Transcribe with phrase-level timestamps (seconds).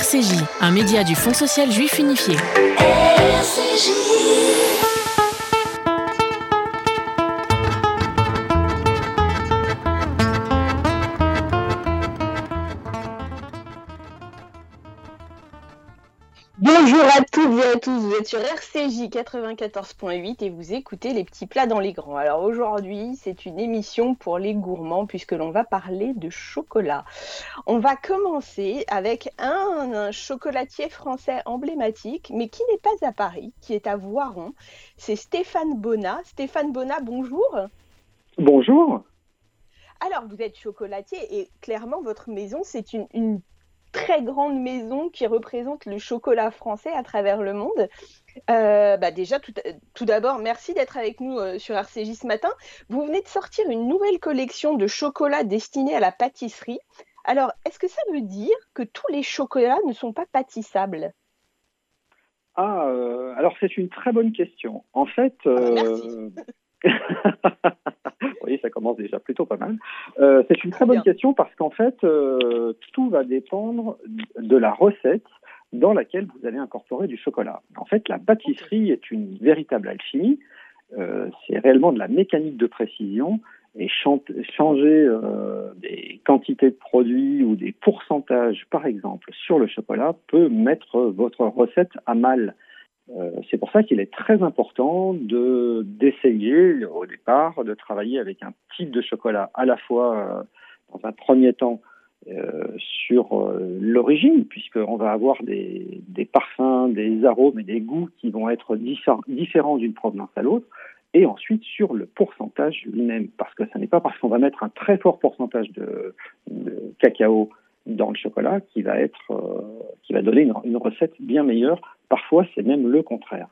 [0.00, 0.32] RCJ,
[0.62, 2.34] un média du Fonds social juif unifié.
[17.50, 21.66] Toutes et à tous, vous êtes sur RCJ 94.8 et vous écoutez les petits plats
[21.66, 22.14] dans les grands.
[22.14, 27.04] Alors aujourd'hui, c'est une émission pour les gourmands puisque l'on va parler de chocolat.
[27.66, 33.74] On va commencer avec un, chocolatier français emblématique, mais qui n'est pas à Paris, qui
[33.74, 34.54] est à Voiron.
[34.96, 36.20] C'est Stéphane Bonnat.
[36.26, 37.58] Stéphane Bonnat, bonjour.
[38.38, 39.02] Bonjour.
[39.98, 43.40] Alors, vous êtes chocolatier et clairement, votre maison, c'est une, une
[43.92, 47.88] très grande maison qui représente le chocolat français à travers le monde.
[48.48, 49.52] Euh, bah déjà, tout,
[49.94, 52.50] tout d'abord, merci d'être avec nous euh, sur RCJ ce matin.
[52.88, 56.80] Vous venez de sortir une nouvelle collection de chocolats destinés à la pâtisserie.
[57.24, 61.12] Alors, est-ce que ça veut dire que tous les chocolats ne sont pas pâtissables?
[62.54, 64.84] Ah, euh, alors c'est une très bonne question.
[64.92, 66.32] En fait, Ah merci.
[68.58, 69.76] ça commence déjà plutôt pas mal.
[70.18, 73.96] Euh, c'est une très bonne question parce qu'en fait, euh, tout va dépendre
[74.38, 75.26] de la recette
[75.72, 77.62] dans laquelle vous allez incorporer du chocolat.
[77.76, 80.40] En fait, la pâtisserie est une véritable alchimie.
[80.98, 83.38] Euh, c'est réellement de la mécanique de précision
[83.78, 84.24] et chan-
[84.56, 90.48] changer euh, des quantités de produits ou des pourcentages, par exemple, sur le chocolat peut
[90.48, 92.54] mettre votre recette à mal.
[93.18, 98.42] Euh, c'est pour ça qu'il est très important de d'essayer au départ de travailler avec
[98.42, 100.42] un type de chocolat à la fois euh,
[100.92, 101.80] dans un premier temps
[102.28, 103.50] euh, sur
[103.80, 109.18] l'origine, puisqu'on va avoir des, parfums, des arômes et des goûts qui vont être diffé-
[109.26, 110.66] différents d'une provenance à l'autre,
[111.14, 114.62] et ensuite sur le pourcentage lui-même, parce que ce n'est pas parce qu'on va mettre
[114.62, 116.14] un très fort pourcentage de,
[116.98, 117.48] cacao
[117.86, 119.32] dans le chocolat qui va être
[120.02, 121.80] qui va donner une recette bien meilleure.
[122.10, 123.48] Parfois, c'est même le contraire.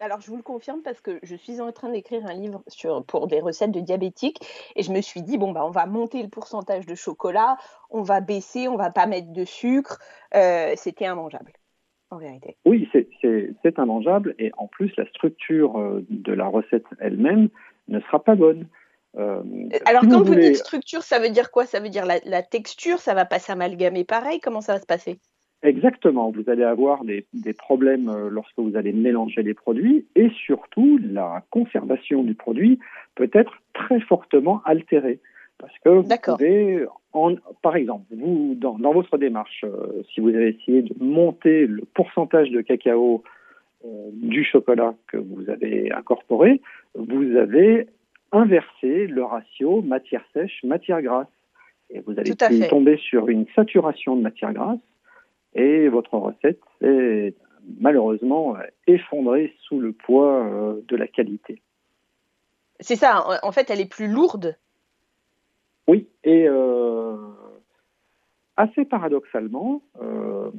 [0.00, 3.04] Alors, je vous le confirme parce que je suis en train d'écrire un livre sur,
[3.04, 4.40] pour des recettes de diabétiques
[4.74, 7.56] et je me suis dit, bon, bah, on va monter le pourcentage de chocolat,
[7.90, 9.98] on va baisser, on va pas mettre de sucre.
[10.34, 11.52] Euh, C'était immangeable,
[12.10, 12.56] en vérité.
[12.64, 13.08] Oui, c'est-
[13.78, 17.48] immangeable et en plus, la structure euh, de la recette elle-même
[17.88, 18.66] ne sera pas bonne.
[19.16, 19.42] Euh,
[19.86, 21.66] Alors, si quand vous vous voulez- dites structure, ça veut dire quoi?
[21.66, 24.40] Ça veut dire la, la texture, ça va pas s'amalgamer pareil?
[24.40, 25.20] Comment ça va se passer?
[25.64, 30.28] Exactement, vous allez avoir des, des problèmes euh, lorsque vous allez mélanger les produits et
[30.28, 32.78] surtout la conservation du produit
[33.14, 35.20] peut être très fortement altérée.
[35.56, 40.28] Parce que vous pouvez, en, par exemple, vous, dans, dans votre démarche, euh, si vous
[40.28, 43.22] avez essayé de monter le pourcentage de cacao
[43.86, 46.60] euh, du chocolat que vous avez incorporé,
[46.94, 47.86] vous avez
[48.32, 51.28] inversé le ratio matière sèche, matière grasse.
[51.88, 52.34] Et vous allez
[52.68, 54.80] tomber sur une saturation de matière grasse
[55.54, 57.34] et votre recette est
[57.80, 58.56] malheureusement
[58.86, 61.62] effondrée sous le poids euh, de la qualité.
[62.80, 64.56] C'est ça, en, en fait, elle est plus lourde.
[65.86, 67.16] Oui, et euh,
[68.56, 70.50] assez paradoxalement, euh,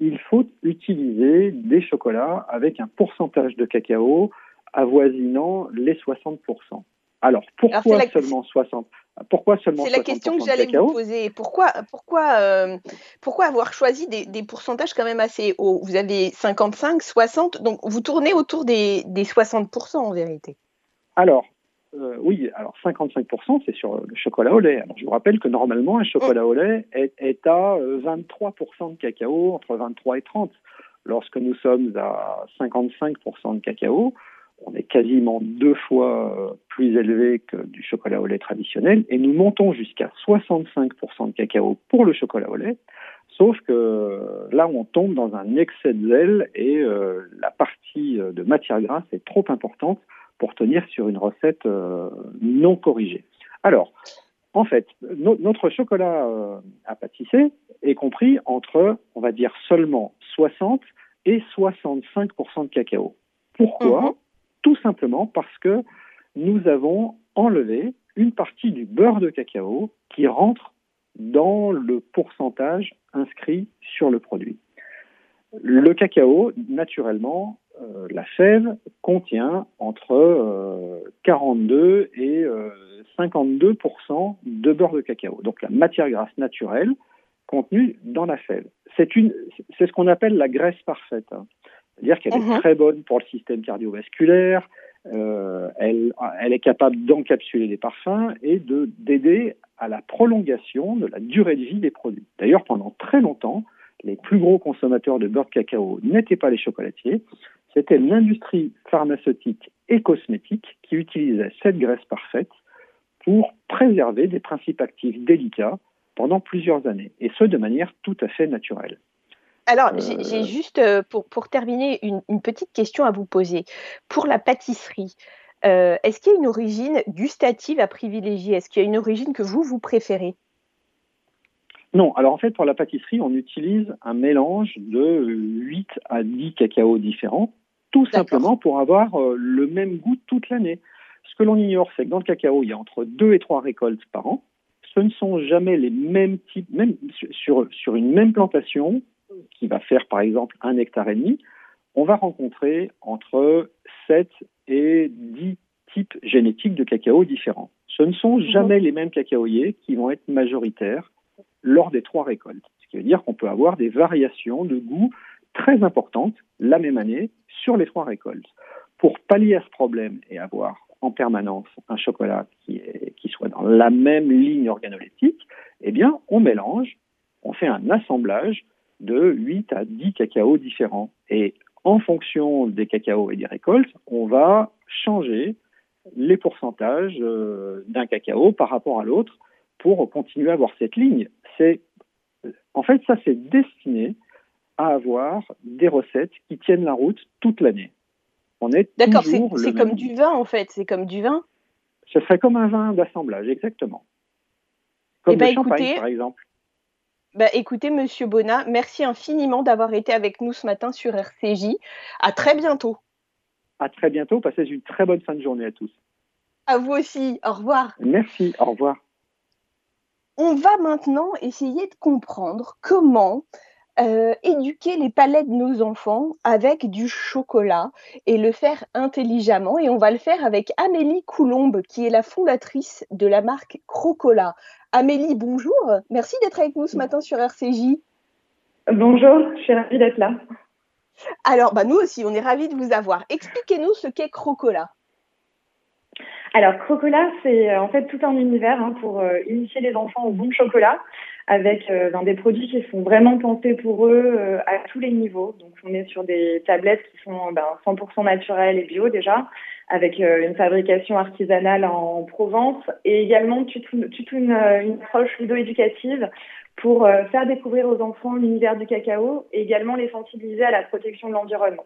[0.00, 4.30] il faut utiliser des chocolats avec un pourcentage de cacao
[4.72, 6.38] avoisinant les 60%.
[7.22, 8.86] Alors pourquoi Alors, seulement 60
[9.30, 11.30] Pourquoi seulement C'est la 60% question que j'allais vous poser.
[11.30, 12.76] Pourquoi, pourquoi, euh,
[13.20, 15.80] pourquoi avoir choisi des, des pourcentages quand même assez hauts?
[15.84, 20.56] Vous avez 55, 60, donc vous tournez autour des, des 60% en vérité.
[21.14, 21.44] Alors,
[21.94, 24.80] euh, oui, alors 55%, c'est sur le chocolat au lait.
[24.80, 28.92] Alors, je vous rappelle que normalement, un chocolat au lait est, est à euh, 23%
[28.92, 30.50] de cacao, entre 23 et 30.
[31.04, 34.14] Lorsque nous sommes à 55% de cacao,
[34.66, 39.18] on est quasiment deux fois euh, plus élevé que du chocolat au lait traditionnel, et
[39.18, 42.76] nous montons jusqu'à 65% de cacao pour le chocolat au lait.
[43.28, 48.16] Sauf que euh, là, on tombe dans un excès de zèle et euh, la partie
[48.18, 50.00] de matière grasse est trop importante
[50.38, 51.64] pour tenir sur une recette
[52.40, 53.24] non corrigée.
[53.62, 53.92] Alors,
[54.54, 54.86] en fait,
[55.16, 60.80] no- notre chocolat euh, à pâtisser est compris entre, on va dire, seulement 60
[61.24, 63.14] et 65% de cacao.
[63.54, 64.00] Pourquoi?
[64.02, 64.12] Mhm.
[64.62, 65.82] Tout simplement parce que
[66.36, 70.72] nous avons enlevé une partie du beurre de cacao qui rentre
[71.16, 74.58] dans le pourcentage inscrit sur le produit.
[75.62, 82.70] Le cacao, naturellement, euh, la fève contient entre euh, 42 et euh,
[83.18, 85.40] 52% de beurre de cacao.
[85.42, 86.92] Donc la matière grasse naturelle
[87.46, 88.66] contenue dans la fève.
[88.96, 91.28] C'est ce qu'on appelle la graisse parfaite.
[91.96, 92.52] C'est-à-dire qu'elle Mhm.
[92.52, 94.68] est très bonne pour le système cardiovasculaire.
[95.12, 101.06] euh, elle, elle est capable d'encapsuler les parfums et de d'aider à la prolongation de
[101.08, 102.22] la durée de vie des produits.
[102.38, 103.64] D'ailleurs, pendant très longtemps,
[104.04, 107.20] les plus gros consommateurs de beurre de cacao n'étaient pas les chocolatiers,
[107.74, 112.50] c'était l'industrie pharmaceutique et cosmétique qui utilisait cette graisse parfaite
[113.24, 115.78] pour préserver des principes actifs délicats
[116.14, 118.98] pendant plusieurs années, et ce de manière tout à fait naturelle.
[119.66, 123.64] Alors, j'ai euh, juste, euh, pour, pour terminer, une, petite question à vous poser.
[124.08, 125.14] Pour la pâtisserie,
[125.64, 128.56] euh, est-ce qu'il y a une origine gustative à privilégier?
[128.56, 130.34] Est-ce qu'il y a une origine que vous, vous préférez?
[131.94, 136.54] Non, alors en fait, pour la pâtisserie, on utilise un mélange de 8 à 10
[136.54, 137.52] cacaos différents,
[137.90, 140.80] tout simplement pour avoir le même goût toute l'année.
[141.30, 143.38] Ce que l'on ignore, c'est que dans le cacao, il y a entre 2 et
[143.38, 144.42] 3 récoltes par an.
[144.94, 146.96] Ce ne sont jamais les mêmes types, même
[147.30, 149.02] sur, sur une même plantation,
[149.50, 151.38] qui va faire par exemple un hectare et demi,
[151.94, 153.70] on va rencontrer entre
[154.06, 154.28] 7
[154.68, 155.56] et 10
[155.92, 157.70] types génétiques de cacao différents.
[157.86, 158.46] Ce ne sont mhm.
[158.46, 161.12] jamais les mêmes cacaoyers qui vont être majoritaires
[161.62, 162.64] lors des trois récoltes.
[162.82, 165.10] Ce qui veut dire qu'on peut avoir des variations de goût
[165.52, 167.30] très importantes la même année
[167.62, 168.48] sur les trois récoltes.
[168.98, 173.48] Pour pallier à ce problème et avoir en permanence un chocolat qui, est, qui soit
[173.48, 175.46] dans la même ligne organoleptique,
[175.82, 176.96] eh bien, on mélange,
[177.42, 178.64] on fait un assemblage
[179.02, 181.10] de 8 à 10 cacaos différents.
[181.28, 181.54] Et
[181.84, 185.56] en fonction des cacaos et des récoltes, on va changer
[186.16, 189.38] les pourcentages euh, d'un cacao par rapport à l'autre
[189.78, 191.28] pour continuer à avoir cette ligne.
[191.58, 191.80] C'est,
[192.74, 194.16] en fait, ça, c'est destiné
[194.78, 197.92] à avoir des recettes qui tiennent la route toute l'année.
[198.60, 200.68] On est D'accord, c'est comme du vin, en fait.
[200.70, 201.44] C'est comme du vin?
[202.06, 204.04] Ce serait comme un vin d'assemblage, exactement.
[205.22, 206.44] Comme eh ben, le champagne, par exemple.
[207.34, 211.76] Bah, écoutez, Monsieur Bonnat, merci infiniment d'avoir été avec nous ce matin sur RCJ.
[212.20, 212.98] À très bientôt.
[213.78, 214.40] À très bientôt.
[214.40, 215.90] Passez une très bonne fin de journée à tous.
[216.66, 217.40] À vous aussi.
[217.44, 217.94] Au revoir.
[218.00, 218.54] Merci.
[218.58, 218.96] Au revoir.
[220.36, 223.44] On va maintenant essayer de comprendre comment
[224.00, 227.90] euh, éduquer les palais de nos enfants avec du chocolat
[228.26, 229.78] et le faire intelligemment.
[229.78, 233.80] Et on va le faire avec Amélie Coulombe, qui est la fondatrice de la marque
[233.86, 234.54] Crocola.
[234.92, 235.74] Amélie, bonjour.
[236.10, 237.98] Merci d'être avec nous ce matin sur RCJ.
[238.90, 240.32] Bonjour, je suis ravie d'être là.
[241.44, 243.24] Alors, bah, nous aussi, on est ravis de vous avoir.
[243.28, 244.90] Expliquez-nous ce qu'est Crocola.
[246.54, 250.26] Alors, Crocola, c'est euh, en fait tout un univers hein, pour euh, initier les enfants
[250.26, 250.98] au bon chocolat
[251.46, 255.56] avec euh, ben, des produits qui sont vraiment pensés pour eux à tous les niveaux.
[255.58, 259.48] Donc, on est sur des tablettes qui sont ben, 100% naturelles et bio déjà,
[259.88, 264.10] avec une fabrication artisanale en Provence et également toute, une,
[264.42, 266.30] une, approche ludo-éducative
[266.76, 271.28] pour faire découvrir aux enfants l'univers du cacao et également les sensibiliser à la protection
[271.28, 271.84] de l'environnement.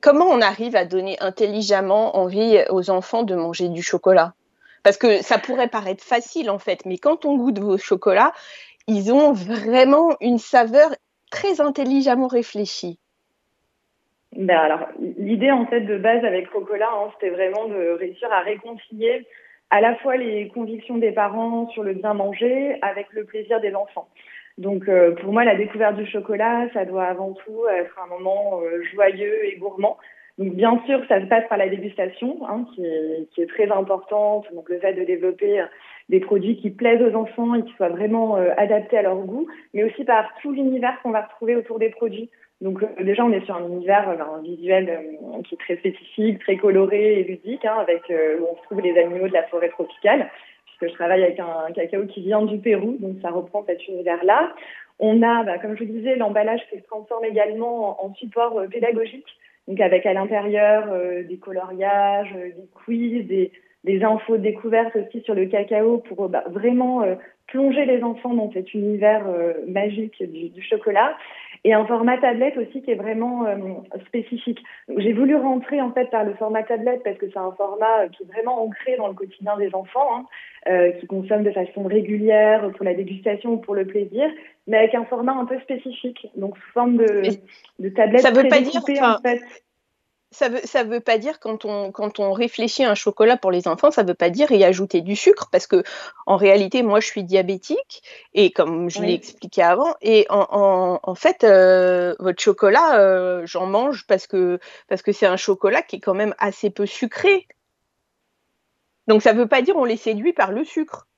[0.00, 4.34] Comment on arrive à donner intelligemment envie aux enfants de manger du chocolat?
[4.82, 8.32] Parce que ça pourrait paraître facile en fait, mais quand on goûte vos chocolats,
[8.86, 10.90] ils ont vraiment une saveur
[11.30, 12.98] très intelligemment réfléchie.
[14.36, 14.86] Ben alors,
[15.18, 19.26] l'idée en fait de base avec Chocolat, hein, c'était vraiment de réussir à réconcilier
[19.70, 23.74] à la fois les convictions des parents sur le bien manger avec le plaisir des
[23.74, 24.08] enfants.
[24.60, 28.60] Donc euh, pour moi, la découverte du chocolat, ça doit avant tout être un moment
[28.60, 29.96] euh, joyeux et gourmand.
[30.36, 33.70] Donc bien sûr, ça se passe par la dégustation, hein, qui, est, qui, est, très
[33.70, 34.46] importante.
[34.52, 35.64] Donc le fait de développer
[36.10, 39.46] des produits qui plaisent aux enfants et qui soient vraiment euh, adaptés à leur goût,
[39.72, 42.28] mais aussi par tout l'univers qu'on va retrouver autour des produits.
[42.60, 45.00] Donc déjà, on est sur un univers ben, visuel
[45.48, 49.28] qui est très spécifique, très coloré et ludique, hein, avec où on trouve les animaux
[49.28, 50.28] de la forêt tropicale
[50.80, 54.52] que je travaille avec un, cacao qui vient du Pérou, donc ça reprend cet univers-là.
[54.98, 58.66] On a, bah, comme je vous disais, l'emballage qui se transforme également en, support euh,
[58.66, 59.26] pédagogique,
[59.68, 63.52] donc avec à l'intérieur euh, des coloriages, euh, des quiz, des,
[63.84, 67.02] des infos découvertes aussi sur le cacao pour bah, vraiment
[67.46, 69.24] plonger les enfants dans cet univers
[69.66, 71.16] magique du, du, chocolat
[71.64, 73.56] et un format tablette aussi qui est vraiment euh,
[74.06, 74.58] spécifique.
[74.96, 78.22] J'ai voulu rentrer en fait par le format tablette parce que c'est un format qui
[78.22, 80.24] est vraiment ancré dans le quotidien des enfants, hein,
[80.68, 84.30] euh, qui consomment de façon régulière pour la dégustation ou pour le plaisir,
[84.66, 87.22] mais avec un format un peu spécifique, donc sous forme de,
[87.78, 88.22] de tablette.
[88.22, 89.40] Ça veut pas dire en fait
[90.32, 93.50] ça veut, ça veut pas dire quand on, quand on réfléchit à un chocolat pour
[93.50, 95.82] les enfants, ça veut pas dire y ajouter du sucre parce que
[96.26, 98.02] en réalité, moi, je suis diabétique
[98.34, 103.66] et comme je l'ai expliqué avant, et en, en, fait, euh, votre chocolat, euh, j'en
[103.66, 107.48] mange parce que parce que c'est un chocolat qui est quand même assez peu sucré.
[109.08, 111.08] Donc ça veut pas dire on les séduit par le sucre.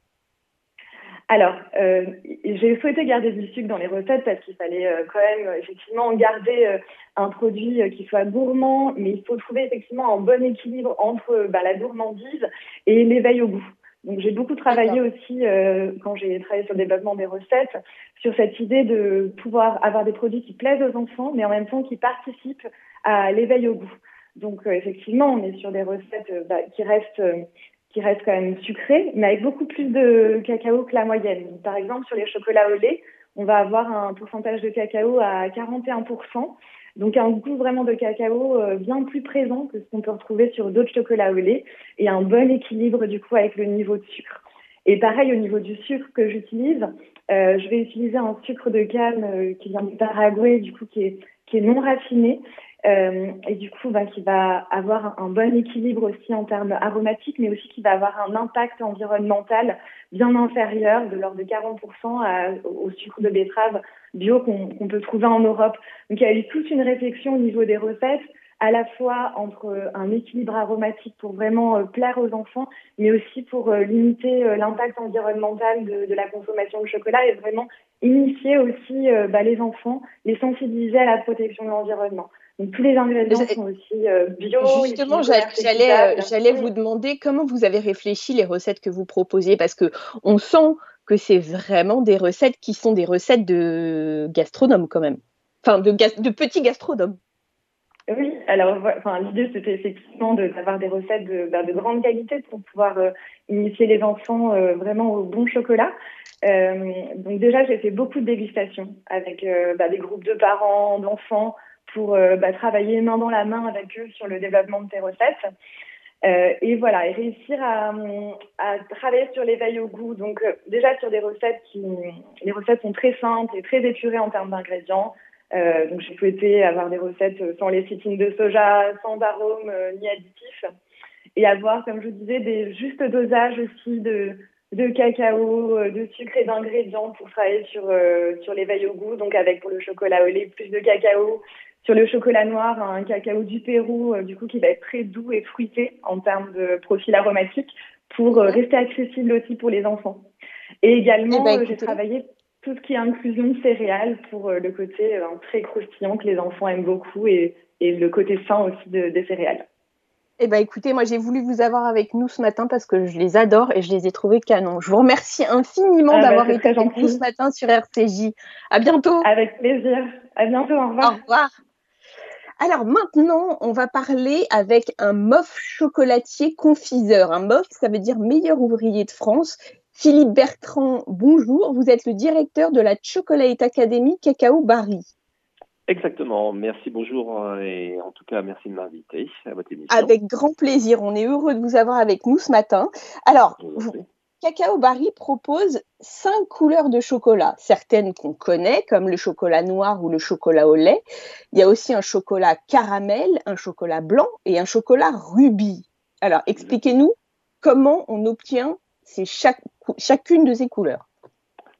[1.32, 2.04] Alors, euh,
[2.44, 6.12] j'ai souhaité garder du sucre dans les recettes parce qu'il fallait euh, quand même effectivement
[6.12, 6.76] garder euh,
[7.16, 11.60] un produit qui soit gourmand, mais il faut trouver effectivement un bon équilibre entre bah,
[11.64, 12.46] la gourmandise
[12.86, 13.64] et l'éveil au goût.
[14.04, 17.82] Donc j'ai beaucoup travaillé aussi euh, quand j'ai travaillé sur le développement des recettes
[18.20, 21.66] sur cette idée de pouvoir avoir des produits qui plaisent aux enfants, mais en même
[21.66, 22.68] temps qui participent
[23.04, 23.92] à l'éveil au goût.
[24.36, 27.22] Donc euh, effectivement, on est sur des recettes euh, bah, qui restent
[27.92, 31.58] qui restent quand même sucrées, mais avec beaucoup plus de cacao que la moyenne.
[31.62, 33.02] par exemple, sur les chocolats au lait,
[33.36, 36.04] on va avoir un pourcentage de cacao à 41%,
[36.96, 40.50] donc un goût vraiment de cacao euh, bien plus présent que ce qu'on peut retrouver
[40.54, 41.64] sur d'autres chocolats au lait,
[41.98, 44.42] et un bon équilibre du coup avec le niveau de sucre.
[44.84, 46.86] Et pareil au niveau du sucre que j'utilise,
[47.30, 50.86] euh, je vais utiliser un sucre de canne euh, qui vient du Paraguay, du coup
[50.86, 52.40] qui est non raffiné,
[52.84, 57.38] euh, et du coup bah, qui va avoir un bon équilibre aussi en termes aromatiques,
[57.38, 59.78] mais aussi qui va avoir un impact environnemental
[60.10, 63.80] bien inférieur, de l'ordre de 40% au sucre de betterave
[64.14, 65.76] bio qu'on peut trouver en Europe.
[66.10, 68.20] Donc il y a eu toute une réflexion au niveau des recettes
[68.58, 73.42] à la fois entre un équilibre aromatique pour vraiment euh, plaire aux enfants, mais aussi
[73.42, 77.68] pour euh, limiter l'impact environnemental de, de, la consommation de chocolat et vraiment
[78.02, 82.28] initier aussi bah, les enfants, les sensibiliser à la protection de l'environnement.
[82.62, 84.60] Donc tous les ingrédients sont aussi euh, bio.
[84.84, 89.56] Justement, j'allais, euh, j'allais vous demander comment vous avez réfléchi les recettes que vous proposez
[89.56, 89.90] parce que
[90.22, 95.16] on sent que c'est vraiment des recettes qui sont des recettes de gastronomes quand même,
[95.66, 97.16] enfin de, de petits gastronomes.
[98.16, 102.62] Oui, alors enfin, l'idée c'était effectivement d'avoir des recettes de, bah, de, grande qualité pour
[102.62, 103.10] pouvoir euh,
[103.48, 105.90] initier les enfants vraiment au bon chocolat.
[106.44, 109.44] donc déjà j'ai fait beaucoup de dégustations avec
[109.78, 111.56] bah, des groupes de parents, d'enfants,
[111.92, 115.00] pour euh, bah, travailler main dans la main avec eux sur le développement de tes
[115.00, 115.44] recettes.
[116.24, 117.92] Euh, et voilà, et réussir à,
[118.90, 120.14] travailler sur l'éveil au goût.
[120.14, 121.82] Donc euh, déjà sur des recettes qui,
[122.42, 125.14] les recettes sont très simples et très épurées en termes d'ingrédients.
[125.90, 129.70] Donc j'ai souhaité avoir des recettes sans lécithine de soja, sans arômes
[130.00, 130.64] ni additifs,
[131.36, 134.38] et avoir, comme je vous disais, des justes dosages aussi de,
[134.72, 137.82] de cacao, de sucre et d'ingrédients pour travailler sur
[138.40, 139.16] sur l'éveil au goût.
[139.16, 141.42] Donc avec pour le chocolat au lait plus de cacao,
[141.84, 145.04] sur le chocolat noir, un cacao du Pérou, euh, du coup, qui va être très
[145.04, 147.70] doux et fruité en termes de profil aromatique
[148.16, 150.22] pour euh, rester accessible aussi pour les enfants.
[150.82, 152.24] Et également, eh ben, euh, j'ai travaillé
[152.62, 156.68] tout ce qui est inclusion de céréales pour le côté très croustillant que les enfants
[156.68, 159.66] aiment beaucoup et, et le côté sain aussi de, des céréales.
[160.38, 163.18] Eh ben écoutez, moi j'ai voulu vous avoir avec nous ce matin parce que je
[163.18, 164.80] les adore et je les ai trouvés canons.
[164.80, 168.32] Je vous remercie infiniment ah bah, d'avoir été avec nous ce matin sur RCJ.
[168.70, 169.22] À bientôt.
[169.24, 169.98] Avec plaisir.
[170.36, 170.74] À bientôt.
[170.74, 171.12] Au revoir.
[171.12, 171.50] Au revoir.
[172.64, 177.32] Alors maintenant, on va parler avec un MOF chocolatier confiseur.
[177.32, 179.58] Un MOF, ça veut dire meilleur ouvrier de France.
[179.90, 181.74] Philippe Bertrand, bonjour.
[181.74, 185.00] Vous êtes le directeur de la Chocolate Academy Cacao Barry.
[185.88, 186.52] Exactement.
[186.52, 187.56] Merci, bonjour.
[187.56, 189.98] Et en tout cas, merci de m'inviter à votre émission.
[189.98, 191.02] Avec grand plaisir.
[191.02, 192.90] On est heureux de vous avoir avec nous ce matin.
[193.26, 193.58] Alors,
[194.42, 200.08] Cacao Barry propose cinq couleurs de chocolat, certaines qu'on connaît comme le chocolat noir ou
[200.08, 201.00] le chocolat au lait.
[201.52, 205.88] Il y a aussi un chocolat caramel, un chocolat blanc et un chocolat rubis.
[206.20, 207.12] Alors, expliquez-nous
[207.60, 211.08] comment on obtient ces chacune de ces couleurs.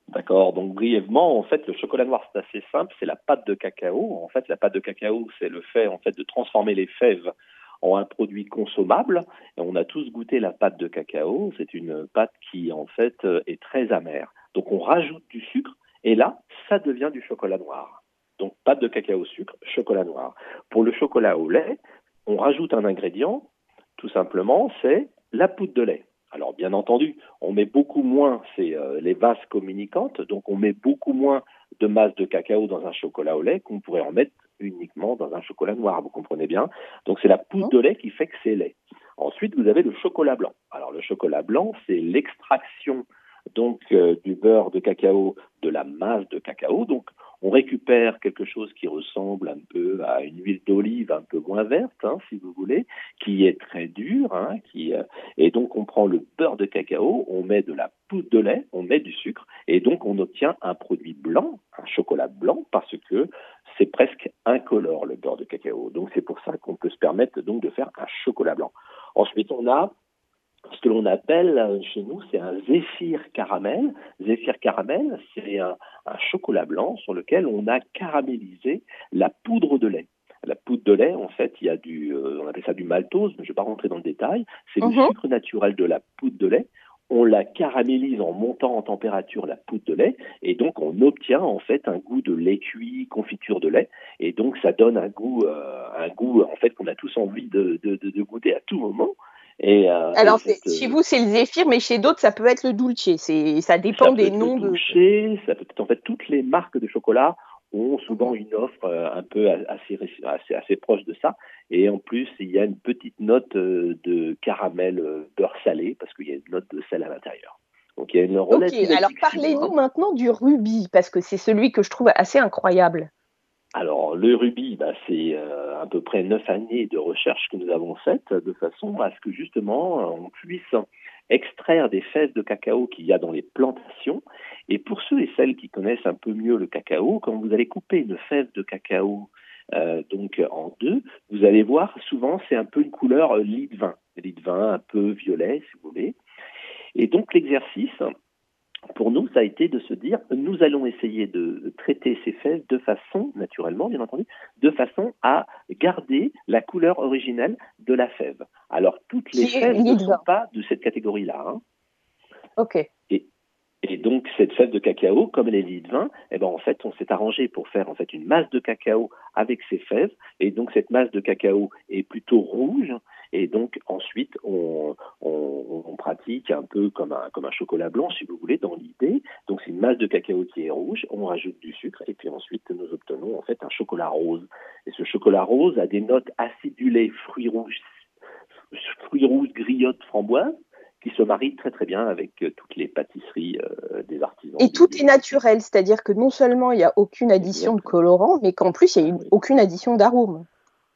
[0.06, 0.52] D'accord.
[0.52, 4.22] Donc brièvement, en fait, le chocolat noir c'est assez simple, c'est la pâte de cacao.
[4.22, 7.32] En fait, la pâte de cacao, c'est le fait en fait de transformer les fèves
[7.82, 9.22] en un produit consommable.
[9.56, 11.52] Et on a tous goûté la pâte de cacao.
[11.58, 14.32] C'est une pâte qui, en fait, est très amère.
[14.54, 18.02] Donc, on rajoute du sucre et là, ça devient du chocolat noir.
[18.38, 20.34] Donc, pâte de cacao sucre, chocolat noir.
[20.70, 21.78] Pour le chocolat au lait,
[22.26, 23.48] on rajoute un ingrédient,
[23.96, 26.04] tout simplement, c'est la poudre de lait.
[26.30, 30.72] Alors bien entendu, on met beaucoup moins, c'est euh, les vases communicantes, donc on met
[30.72, 31.42] beaucoup moins
[31.78, 34.32] de masse de cacao dans un chocolat au lait qu'on pourrait en mettre
[34.62, 36.68] uniquement dans un chocolat noir, vous comprenez bien.
[37.06, 38.76] Donc c'est la poudre de lait qui fait que c'est lait.
[39.16, 40.52] Ensuite, vous avez le chocolat blanc.
[40.70, 43.06] Alors le chocolat blanc, c'est l'extraction
[43.54, 46.84] donc euh, du beurre de cacao de la masse de cacao.
[46.84, 47.10] Donc
[47.42, 51.64] on récupère quelque chose qui ressemble un peu à une huile d'olive un peu moins
[51.64, 52.86] verte, hein, si vous voulez,
[53.22, 55.02] qui est très dure, hein, qui, euh,
[55.36, 58.66] et donc on prend le beurre de cacao, on met de la poudre de lait,
[58.72, 62.96] on met du sucre, et donc on obtient un produit blanc, un chocolat blanc, parce
[63.10, 63.28] que
[63.76, 65.90] c'est presque incolore le beurre de cacao.
[65.90, 68.72] Donc c'est pour ça qu'on peut se permettre donc de faire un chocolat blanc.
[69.14, 69.92] Ensuite, on a
[70.70, 73.92] ce que l'on appelle euh, chez nous, c'est un zéphyr caramel.
[74.20, 75.76] Zéphyr caramel, c'est un,
[76.30, 80.06] chocolat blanc sur lequel on a caramélisé la poudre de lait.
[80.44, 82.84] La poudre de lait, en fait, il y a du, euh, on appelle ça du
[82.84, 84.44] maltose, mais je ne vais pas rentrer dans le détail.
[84.74, 85.06] C'est le mhm.
[85.08, 86.66] sucre naturel de la poudre de lait.
[87.10, 91.42] On la caramélise en montant en température la poudre de lait, et donc on obtient
[91.42, 95.08] en fait un goût de lait cuit, confiture de lait, et donc ça donne un
[95.08, 98.60] goût, euh, un goût en fait qu'on a tous envie de, de, de goûter à
[98.66, 99.10] tout moment.
[99.60, 103.10] Et, Alors, chez vous, c'est le zéphyr, mais chez d'autres, ça peut être le dulce.
[103.60, 104.74] Ça dépend des noms de.
[105.46, 107.36] ça peut être en fait toutes les marques de chocolat
[107.74, 111.36] ont souvent une offre un peu assez, assez, assez proche de ça.
[111.70, 116.28] Et en plus, il y a une petite note de caramel beurre salé, parce qu'il
[116.28, 117.58] y a une note de sel à l'intérieur.
[117.96, 118.38] Donc il y a une.
[118.38, 123.10] Ok, alors parlez-nous maintenant du rubis, parce que c'est celui que je trouve assez incroyable.
[123.74, 127.70] Alors le rubis, bah, c'est euh, à peu près neuf années de recherche que nous
[127.70, 130.74] avons faites de façon à ce que justement on puisse
[131.30, 134.22] extraire des fèves de cacao qu'il y a dans les plantations.
[134.68, 137.66] Et pour ceux et celles qui connaissent un peu mieux le cacao, quand vous allez
[137.66, 139.30] couper une fève de cacao
[139.74, 143.76] euh, donc en deux, vous allez voir souvent c'est un peu une couleur lit de
[143.76, 146.14] vin, lit de vin un peu violet si vous voulez.
[146.94, 148.02] Et donc l'exercice,
[148.94, 152.62] pour nous, ça a été de se dire, nous allons essayer de traiter ces fèves
[152.68, 154.26] de façon, naturellement, bien entendu,
[154.60, 158.44] de façon à garder la couleur originelle de la fève.
[158.70, 161.44] Alors, toutes les fèves ne sont pas de cette catégorie-là.
[161.46, 161.60] Hein.
[162.56, 162.76] Ok.
[163.10, 163.26] Et,
[163.84, 166.58] et, donc, cette fève de cacao, comme elle est lit de vin, eh ben, en
[166.58, 170.12] fait, on s'est arrangé pour faire en fait une masse de cacao avec ces fèves.
[170.40, 172.92] Et donc, cette masse de cacao est plutôt rouge.
[173.32, 174.94] Et donc ensuite, on,
[175.98, 179.22] pratique un peu comme un, comme un chocolat blanc, si vous voulez, dans l'idée.
[179.46, 182.28] Donc c'est une masse de cacao qui est rouge, on rajoute du sucre, et puis
[182.28, 184.48] ensuite nous obtenons en fait un chocolat rose.
[184.86, 187.80] Et ce chocolat rose a des notes acidulées, fruits rouges,
[189.04, 190.56] fruits rouges, griottes, framboises
[191.02, 193.58] qui se marient très très bien avec euh, toutes les pâtisseries
[193.92, 194.60] euh, des artisans.
[194.60, 198.38] Et tout est naturel, c'est-à-dire que non seulement il n'y a aucune addition de colorant,
[198.42, 200.44] mais qu'en plus il n'y a aucune addition d'arôme.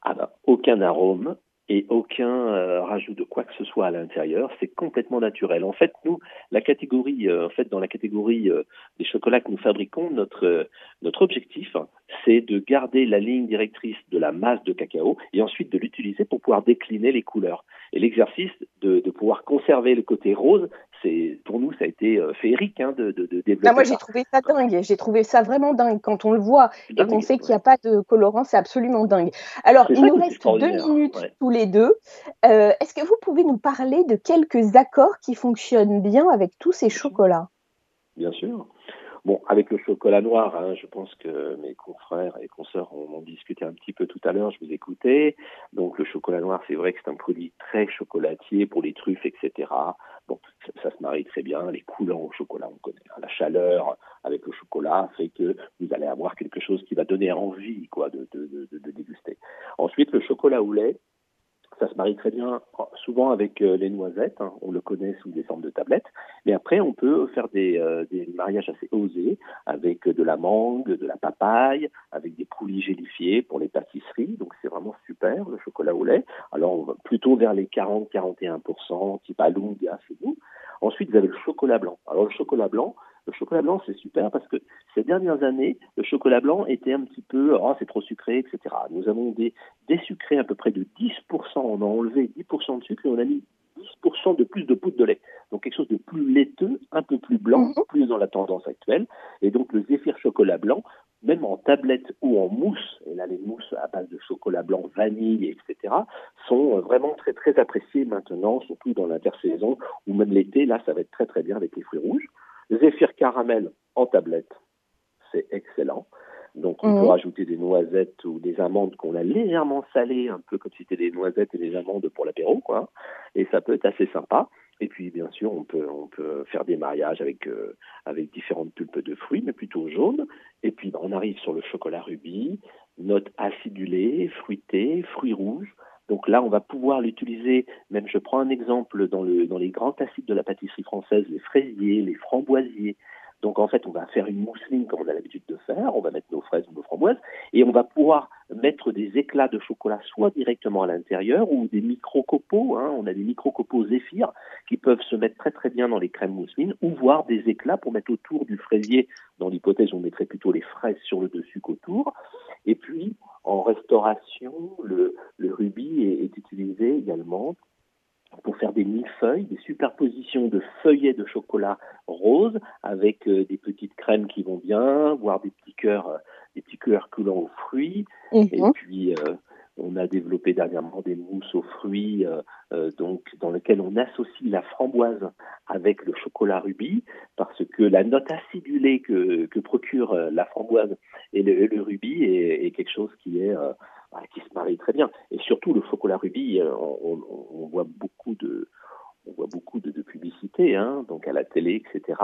[0.01, 1.35] Ah ben, aucun arôme,
[1.69, 4.51] et aucun euh, rajout de quoi que ce soit à l'intérieur.
[4.59, 5.63] C'est complètement naturel.
[5.63, 6.19] En fait, nous,
[6.51, 8.63] la catégorie, euh, en fait, dans la catégorie euh,
[8.99, 11.75] des chocolats que nous fabriquons, notre objectif,
[12.23, 16.25] c'est de garder la ligne directrice de la masse de cacao et ensuite de l'utiliser
[16.25, 17.65] pour pouvoir décliner les couleurs.
[17.93, 20.69] Et l'exercice de, pouvoir conserver le côté rose,
[21.01, 23.67] c'est pour nous ça a été euh, féerique hein, de, de, de, développer.
[23.67, 26.69] Ah, moi j'ai trouvé ça dingue, j'ai trouvé ça vraiment dingue quand on le voit
[26.89, 29.31] et qu'on sait qu'il n'y a pas de colorant, c'est absolument dingue.
[29.63, 31.95] Alors il nous reste deux minutes tous les deux.
[32.45, 36.71] Euh, est-ce que vous pouvez nous parler de quelques accords qui fonctionnent bien avec tous
[36.71, 37.49] ces chocolats?
[38.15, 38.67] Bien sûr.
[39.27, 43.65] Bon, avec le chocolat noir, hein, je pense que mes confrères et consoeurs ont, discuté
[43.65, 45.35] un petit peu tout à l'heure, je vous écoutais.
[45.73, 49.25] Donc le chocolat noir, c'est vrai que c'est un produit très chocolatier pour les truffes,
[49.25, 49.67] etc.
[50.29, 50.39] Bon,
[50.81, 51.69] ça, se marie très bien.
[51.71, 53.01] Les coulants au chocolat, on connaît.
[53.09, 53.19] Hein.
[53.21, 57.33] La chaleur avec le chocolat fait que vous allez avoir quelque chose qui va donner
[57.33, 59.37] envie quoi, de, de, de, de déguster.
[59.77, 61.01] Ensuite, le chocolat au lait,
[61.79, 62.61] ça se marie très bien,
[63.03, 64.39] souvent avec euh, les noisettes.
[64.39, 64.53] Hein.
[64.61, 66.05] on le connaît sous des formes de tablettes.
[66.45, 71.05] Mais après, on peut faire des, euh, mariages assez osés avec de la mangue, de
[71.05, 74.37] la papaye, avec des coulis gélifiés pour les pâtisseries.
[74.39, 76.25] Donc c'est vraiment super le chocolat au lait.
[76.51, 80.37] Alors on va plutôt vers les 40-41%, type Alunga chez nous.
[80.81, 81.97] Ensuite, vous avez le chocolat blanc.
[82.07, 82.95] Alors le chocolat blanc,
[83.27, 84.57] le chocolat blanc, c'est super parce que
[84.95, 88.75] ces dernières années, le chocolat blanc était un petit peu, oh, c'est trop sucré, etc.
[88.89, 89.53] Nous avons des,
[89.87, 91.11] désucré à peu près de 10%.
[91.55, 93.43] On a enlevé 10% de sucre et on a mis
[94.03, 95.19] 10% de plus de poudre de lait.
[95.51, 97.83] Donc quelque chose de plus laiteux, un peu plus blanc, mhm.
[97.89, 99.07] plus dans la tendance actuelle.
[99.41, 100.83] Et donc le zéphyr chocolat blanc,
[101.23, 104.83] même en tablette ou en mousse, et là les mousses à base de chocolat blanc,
[104.95, 105.93] vanille, etc.,
[106.47, 110.65] sont vraiment très très appréciées maintenant, surtout dans l'intersaison ou même l'été.
[110.65, 112.27] Là, ça va être très très bien avec les fruits rouges.
[112.69, 114.51] Zéphyr caramel en tablette,
[115.31, 116.07] c'est excellent.
[116.55, 117.09] Donc on peut mhm.
[117.09, 120.97] rajouter des noisettes ou des amandes qu'on a légèrement salées, un peu comme si c'était
[120.97, 122.89] des noisettes et des amandes pour l'apéro, quoi.
[123.35, 124.49] Et ça peut être assez sympa.
[124.79, 128.73] Et puis bien sûr, on peut on peut faire des mariages avec euh, avec différentes
[128.73, 130.25] pulpes de fruits, mais plutôt jaunes.
[130.63, 132.59] Et puis ben, on arrive sur le chocolat rubis,
[132.97, 135.75] notes acidulées, fruitées, fruits rouges.
[136.09, 139.69] Donc là, on va pouvoir l'utiliser, même je prends un exemple dans, le, dans les
[139.69, 142.95] grands acides de la pâtisserie française, les fraisiers, les framboisiers.
[143.41, 146.01] Donc en fait, on va faire une mousseline comme on a l'habitude de faire, on
[146.01, 147.17] va mettre nos fraises ou nos framboises,
[147.53, 151.81] et on va pouvoir mettre des éclats de chocolat soit directement à l'intérieur ou des
[151.81, 154.31] micro-copeaux, hein, on a des micro-copeaux zéphyr
[154.67, 157.77] qui peuvent se mettre très très bien dans les crèmes mousselines, ou voir des éclats
[157.77, 161.59] pour mettre autour du fraisier, dans l'hypothèse on mettrait plutôt les fraises sur le dessus
[161.59, 162.13] qu'autour.
[162.67, 167.55] Et puis en restauration, le, le rubis est, est utilisé également
[168.43, 171.77] pour faire des millefeuilles, des superpositions de feuillets de chocolat
[172.07, 176.17] rose avec euh, des petites crèmes qui vont bien, voire des petits cœurs, euh,
[176.55, 178.05] des petits cœurs coulant aux fruits.
[178.33, 178.71] Et mhm.
[178.73, 179.35] puis euh,
[179.77, 182.25] on a développé dernièrement des mousses aux fruits,
[182.97, 185.31] donc dans lesquelles on associe la framboise
[185.67, 187.03] avec le chocolat rubis,
[187.35, 190.95] parce que la note acidulée que, que procure la framboise
[191.33, 193.55] et le, rubis est, quelque chose qui est
[194.33, 195.09] qui se marie très bien.
[195.31, 198.67] Et surtout le chocolat rubis, on, voit beaucoup de
[199.27, 202.19] on voit beaucoup de, publicité, hein, donc à la télé, etc.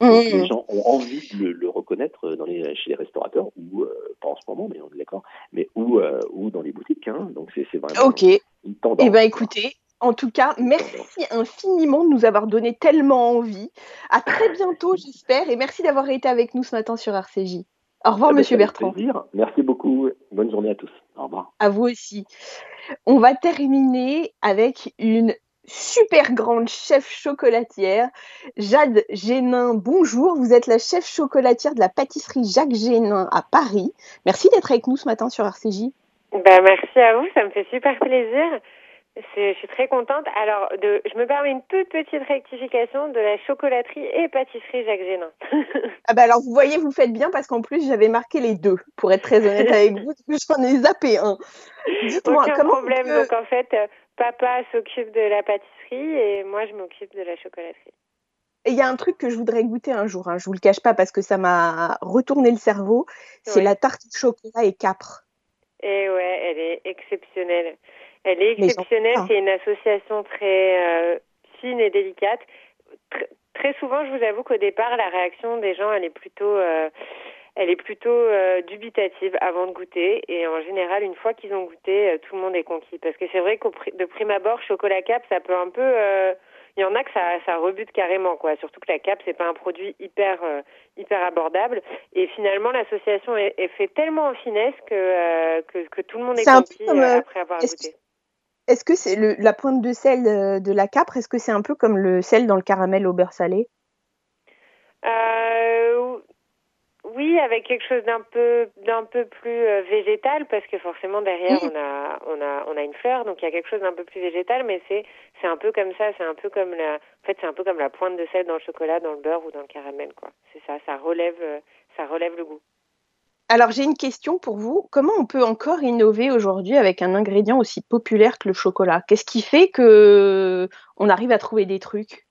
[0.00, 0.10] Mmh.
[0.10, 3.84] les gens ont envie de le, reconnaître dans les, chez les restaurateurs, ou
[4.20, 6.00] pas en ce moment, mais on est d'accord, mais ou,
[6.32, 7.08] ou dans les boutiques.
[7.08, 8.24] Hein, donc c'est vraiment Ok.
[8.64, 9.06] Une tendance.
[9.06, 13.70] Eh bien, écoutez, en tout cas, merci infiniment de nous avoir donné tellement envie.
[14.10, 17.64] À très bientôt, j'espère, et merci d'avoir été avec nous ce matin sur RCJ.
[18.04, 18.92] Au revoir, eh ben, Monsieur Bertrand.
[18.92, 19.24] Plaisir.
[19.34, 20.08] Merci beaucoup.
[20.30, 20.90] Bonne journée à tous.
[21.16, 21.52] Au revoir.
[21.58, 22.24] À vous aussi.
[23.06, 25.34] On va terminer avec une
[25.68, 28.08] super grande chef chocolatière,
[28.56, 29.74] Jade Génin.
[29.74, 33.92] Bonjour, vous êtes la chef chocolatière de la pâtisserie Jacques Génin à Paris.
[34.26, 35.90] Merci d'être avec nous ce matin sur RCJ.
[36.32, 38.60] Ben, merci à vous, ça me fait super plaisir.
[39.36, 40.26] Je suis très contente.
[40.40, 45.00] Alors, de, je me permets une toute petite rectification de la chocolaterie et pâtisserie Jacques
[45.00, 45.30] Génin.
[46.08, 48.76] ah bah alors, vous voyez, vous faites bien parce qu'en plus, j'avais marqué les deux,
[48.96, 51.36] pour être très honnête avec vous, j'en ai zappé un.
[52.06, 53.06] Dites-moi, comment problème.
[53.06, 53.68] Donc, en fait,
[54.16, 57.94] papa s'occupe de la pâtisserie et moi, je m'occupe de la chocolaterie.
[58.66, 60.38] Il y a un truc que je voudrais goûter un jour, hein.
[60.38, 63.06] je vous le cache pas parce que ça m'a retourné le cerveau,
[63.42, 65.24] c'est la tarte de chocolat et capre.
[65.80, 67.76] Et ouais, elle est exceptionnelle.
[68.24, 69.16] Elle est exceptionnelle.
[69.26, 71.18] C'est une association très euh,
[71.60, 72.40] fine et délicate.
[73.54, 76.90] très souvent, je vous avoue qu'au départ, la réaction des gens, elle est plutôt, euh,
[77.56, 80.22] elle est plutôt euh, dubitative avant de goûter.
[80.28, 82.98] Et en général, une fois qu'ils ont goûté, tout le monde est conquis.
[82.98, 86.34] Parce que c'est vrai qu'au de prime abord, chocolat cap, ça peut un peu
[86.76, 88.54] il y en a que ça, ça rebute carrément, quoi.
[88.58, 90.38] Surtout que la cape, c'est pas un produit hyper,
[90.96, 91.82] hyper abordable.
[92.12, 96.44] Et finalement, l'association est, fait tellement en finesse que, que, que, tout le monde est,
[96.44, 97.96] conquis après avoir goûté.
[98.68, 101.62] Est-ce que c'est la pointe de sel euh, de, la capre Est-ce que c'est un
[101.62, 103.66] peu comme le sel dans le caramel au beurre salé?
[105.06, 106.18] Euh,
[107.04, 111.58] Oui, avec quelque chose d'un peu d'un peu plus euh, végétal parce que forcément derrière
[111.62, 113.94] on a on a on a une fleur donc il y a quelque chose d'un
[113.94, 115.04] peu plus végétal mais c'est
[115.40, 117.64] c'est un peu comme ça c'est un peu comme la en fait c'est un peu
[117.64, 120.12] comme la pointe de sel dans le chocolat dans le beurre ou dans le caramel
[120.14, 120.28] quoi.
[120.52, 121.40] C'est ça ça relève
[121.96, 122.60] ça relève le goût.
[123.48, 124.86] Alors j'ai une question pour vous.
[124.92, 129.02] Comment on peut encore innover aujourd'hui avec un ingrédient aussi populaire que le chocolat?
[129.08, 132.26] Qu'est-ce qui fait que on arrive à trouver des trucs?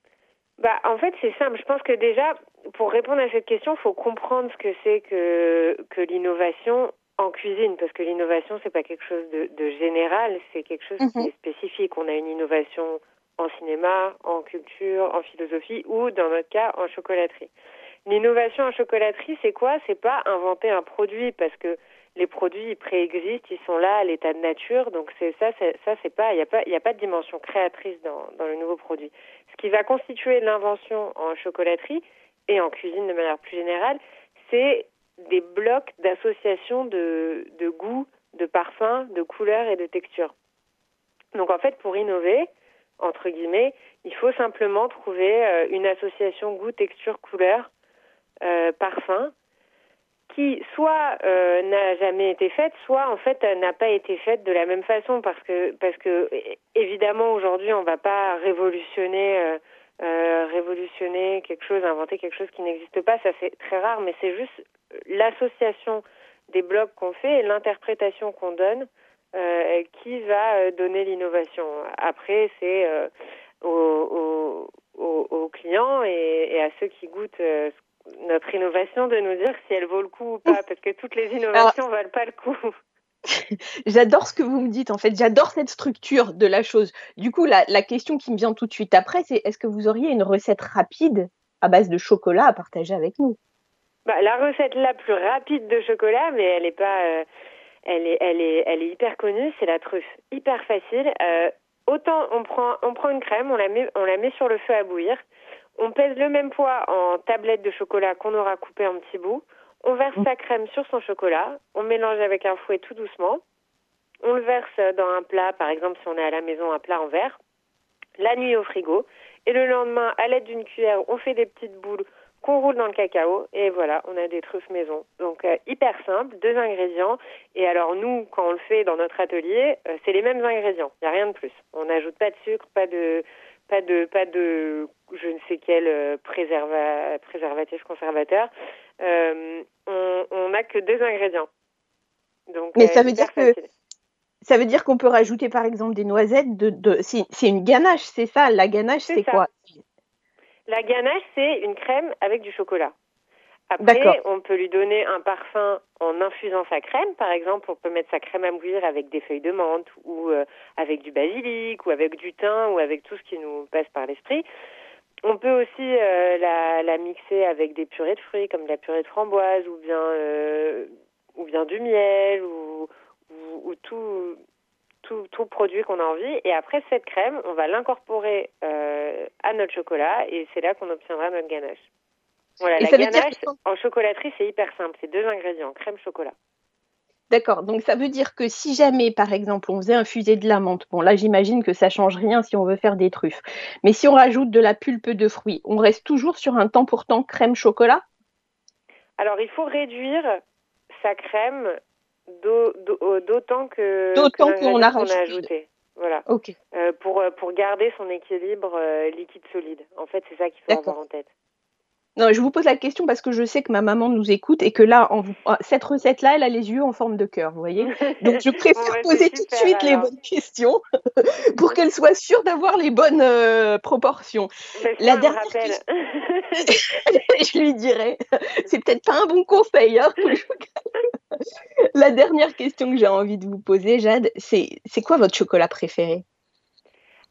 [0.59, 1.57] Bah en fait c'est simple.
[1.57, 2.35] Je pense que déjà
[2.73, 7.31] pour répondre à cette question, il faut comprendre ce que c'est que que l'innovation en
[7.31, 11.27] cuisine parce que l'innovation c'est pas quelque chose de, général, c'est quelque chose qui mhm.
[11.27, 11.97] est spécifique.
[11.97, 12.99] On a une innovation
[13.39, 17.49] en cinéma, en culture, en philosophie ou dans notre cas en chocolaterie.
[18.07, 19.79] L'innovation en chocolaterie, c'est quoi?
[19.85, 21.77] C'est pas inventer un produit parce que
[22.15, 25.51] les produits préexistent, ils sont là à l'état de nature, donc c'est ça,
[25.83, 28.45] ça c'est pas, il n'y a pas, il a pas de dimension créatrice dans, dans
[28.45, 29.11] le nouveau produit.
[29.51, 32.01] Ce qui va constituer l'invention en chocolaterie
[32.47, 33.99] et en cuisine de manière plus générale,
[34.49, 34.87] c'est
[35.29, 40.33] des blocs d'association de, de goûts, de parfums, de couleurs et de textures.
[41.35, 42.47] Donc en fait, pour innover,
[42.99, 43.73] entre guillemets,
[44.05, 47.69] il faut simplement trouver euh, une association goût, texture, couleur
[48.43, 49.31] euh, parfum
[50.37, 54.51] qui soit euh, n'a jamais été faite, soit en fait n'a pas été faite de
[54.51, 56.29] la même façon parce que parce que
[56.75, 59.57] évidemment aujourd'hui on va pas révolutionner euh,
[60.03, 64.13] euh, révolutionner quelque chose, inventer quelque chose qui n'existe pas, ça c'est très rare, mais
[64.21, 64.63] c'est juste
[65.07, 66.03] l'association
[66.49, 68.87] des blocs qu'on fait et l'interprétation qu'on donne
[69.35, 71.65] euh, qui va donner l'innovation.
[71.97, 72.87] Après c'est
[73.63, 77.41] aux, aux, aux, clients et, et, à ceux qui goûtent
[78.27, 81.15] notre innovation de nous dire si elle vaut le coup ou pas, parce que toutes
[81.15, 82.57] les innovations ne valent pas le coup.
[83.85, 86.91] J'adore ce que vous me dites, en fait, j'adore cette structure de la chose.
[87.17, 89.67] Du coup, la, la, question qui me vient tout de suite après, c'est est-ce que
[89.67, 91.29] vous auriez une recette rapide
[91.61, 93.37] à base de chocolat à partager avec nous?
[94.05, 97.25] Bah, La recette la plus rapide de chocolat, mais elle est pas, euh,
[97.83, 101.11] elle est, elle est, elle est hyper connue, c'est la truffe, hyper facile.
[101.21, 101.51] Euh,
[101.87, 104.57] autant on prend, on prend une crème, on la met, on la met sur le
[104.59, 105.17] feu à bouillir.
[105.77, 109.43] On pèse le même poids en tablette de chocolat qu'on aura coupé en petits bouts.
[109.83, 111.59] On verse sa crème sur son chocolat.
[111.75, 113.39] On mélange avec un fouet tout doucement.
[114.23, 116.79] On le verse dans un plat, par exemple si on est à la maison, un
[116.79, 117.39] plat en verre.
[118.17, 119.05] La nuit au frigo.
[119.45, 122.03] Et le lendemain, à l'aide d'une cuillère, on fait des petites boules
[122.41, 123.47] qu'on roule dans le cacao.
[123.53, 125.05] Et voilà, on a des truffes maison.
[125.19, 127.19] Donc euh, hyper simple, deux ingrédients.
[127.55, 130.91] Et alors nous, quand on le fait dans notre atelier, euh, c'est les mêmes ingrédients.
[131.01, 131.51] Il n'y a rien de plus.
[131.73, 133.23] On n'ajoute pas de sucre, pas de
[133.67, 138.49] pas de pas de je ne sais quel euh, préserva, préservatif conservateur.
[139.01, 141.47] Euh, on n'a que deux ingrédients.
[142.53, 143.53] Donc, Mais ça euh, veut dire que
[144.41, 146.55] ça veut dire qu'on peut rajouter par exemple des noisettes.
[146.55, 146.97] De, de...
[147.01, 149.47] C'est une ganache, c'est ça La ganache, c'est quoi?
[150.67, 152.93] La ganache, c'est une crème avec du chocolat.
[153.69, 157.13] Après, on peut lui donner un parfum en infusant sa crème.
[157.15, 160.29] Par exemple, on peut mettre sa crème à mourir avec des feuilles de menthe ou
[160.29, 160.45] euh,
[160.77, 164.05] avec du basilic ou avec du thym ou avec tout ce qui nous passe par
[164.05, 164.45] l'esprit.
[165.23, 168.77] On peut aussi euh, la, la, mixer avec des purées de fruits comme de la
[168.77, 170.85] purée de framboise ou bien, euh,
[171.35, 172.87] ou bien du miel ou,
[173.29, 174.37] ou, ou tout,
[175.01, 176.39] tout, tout, produit qu'on a envie.
[176.45, 181.29] Et après, cette crème, on va l'incorporer à notre chocolat et c'est là qu'on obtiendra
[181.31, 181.83] notre ganache.
[182.59, 183.33] Voilà, la ganache
[183.65, 184.97] en chocolaterie, c'est hyper simple.
[185.01, 186.33] C'est deux ingrédients, crème, chocolat.
[187.29, 190.61] D'accord, donc ça veut dire que si jamais, par exemple, on faisait infuser de la
[190.61, 193.41] menthe, bon là j'imagine que ça change rien si on veut faire des truffes,
[193.83, 196.85] mais si on rajoute de la pulpe de fruits, on reste toujours sur un temps
[196.85, 198.01] pour temps crème chocolat?
[199.17, 200.23] Alors il faut réduire
[201.03, 201.69] sa crème
[202.41, 205.67] d'autant que d'autant qu'on a, ajouté.
[205.97, 206.23] Voilà.
[206.27, 206.55] Ok.
[206.75, 209.81] Euh, pour, pour garder son équilibre euh, liquide solide.
[209.97, 211.27] En fait, c'est ça qu'il faut avoir en tête.
[212.17, 214.63] Non, je vous pose la question parce que je sais que ma maman nous écoute
[214.63, 217.51] et que là, en ah, cette recette-là, elle a les yeux en forme de cœur,
[217.51, 217.85] vous voyez?
[218.23, 220.81] Donc, je préfère poser tout de suite les bonnes questions
[221.57, 224.49] pour qu'elle soit sûre d'avoir les bonnes euh, proportions.
[224.99, 225.43] La dernière
[226.57, 228.17] je lui dirais,
[228.65, 229.99] c'est peut-être pas un bon conseil.
[229.99, 230.11] Hein
[231.93, 235.67] la dernière question que j'ai envie de vous poser, Jade, c'est c'est quoi votre chocolat
[235.67, 236.25] préféré?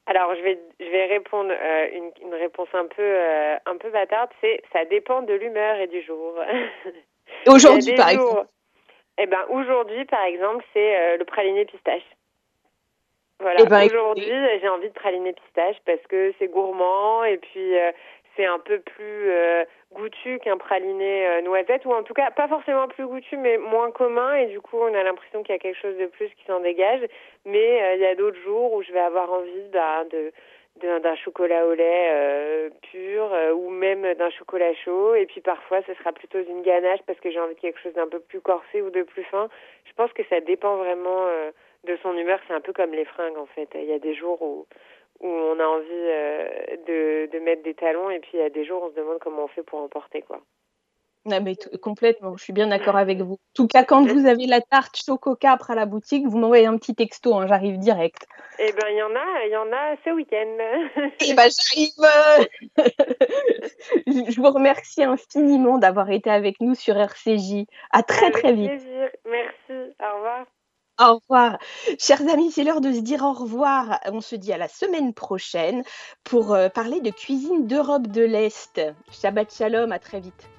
[0.07, 3.91] Alors, je vais, je vais répondre euh, une, une, réponse un peu, euh, un peu
[3.91, 4.31] bâtarde.
[4.41, 6.35] C'est ça dépend de l'humeur et du jour.
[7.49, 8.47] Aujourd'hui, par exemple.
[9.19, 12.05] Eh ben, aujourd'hui, par exemple, c'est euh, le praliné pistache.
[13.41, 13.61] Voilà.
[13.63, 17.75] Eh ben, aujourd'hui, j'ai envie de praliné pistache parce que c'est gourmand et puis
[18.37, 22.49] c'est un peu plus euh, goûtu qu'un praliné euh, noisette, ou en tout cas pas
[22.49, 25.61] forcément plus goûtu, mais moins commun, et du coup on a l'impression qu'il y a
[25.61, 27.07] quelque chose de plus qui s'en dégage.
[27.45, 30.33] Mais euh, il y a d'autres jours où je vais avoir envie bah, de
[30.83, 36.13] d'un chocolat au lait pur ou même d'un chocolat chaud et puis parfois ce sera
[36.13, 38.91] plutôt une ganache parce que j'ai envie de quelque chose d'un peu plus corsé ou
[38.91, 39.49] de plus fin.
[39.87, 41.25] Je pense que ça dépend vraiment
[41.85, 43.71] de son humeur, c'est un peu comme les fringues en fait.
[43.75, 44.67] Il y a des jours où
[45.21, 46.49] où on a envie euh,
[46.87, 49.19] de, de, mettre des talons et puis il y a des jours on se demande
[49.21, 50.41] comment on fait pour emporter quoi.
[51.27, 53.33] Non, mais complètement, je suis bien d'accord avec vous.
[53.33, 56.67] En tout cas, quand vous avez la tarte Choco Capre à la boutique, vous m'envoyez
[56.67, 58.29] un petit texto, hein, j'arrive direct.
[58.61, 60.57] Eh ben, il y en a, il y en a ce week-end.
[61.29, 61.97] Eh ben, j'arrive.
[64.07, 67.67] je vous remercie infiniment d'avoir été avec nous sur RCJ.
[67.91, 68.69] À très très vite.
[68.69, 69.11] Plaisir.
[69.25, 69.95] Merci.
[70.01, 70.47] Au revoir.
[70.99, 71.59] Au revoir.
[71.99, 74.01] Chers amis, c'est l'heure de se dire au revoir.
[74.07, 75.83] On se dit à la semaine prochaine
[76.25, 78.81] pour euh, parler de cuisine d'Europe de l'Est.
[79.11, 80.51] Shabbat Shalom, à très vite.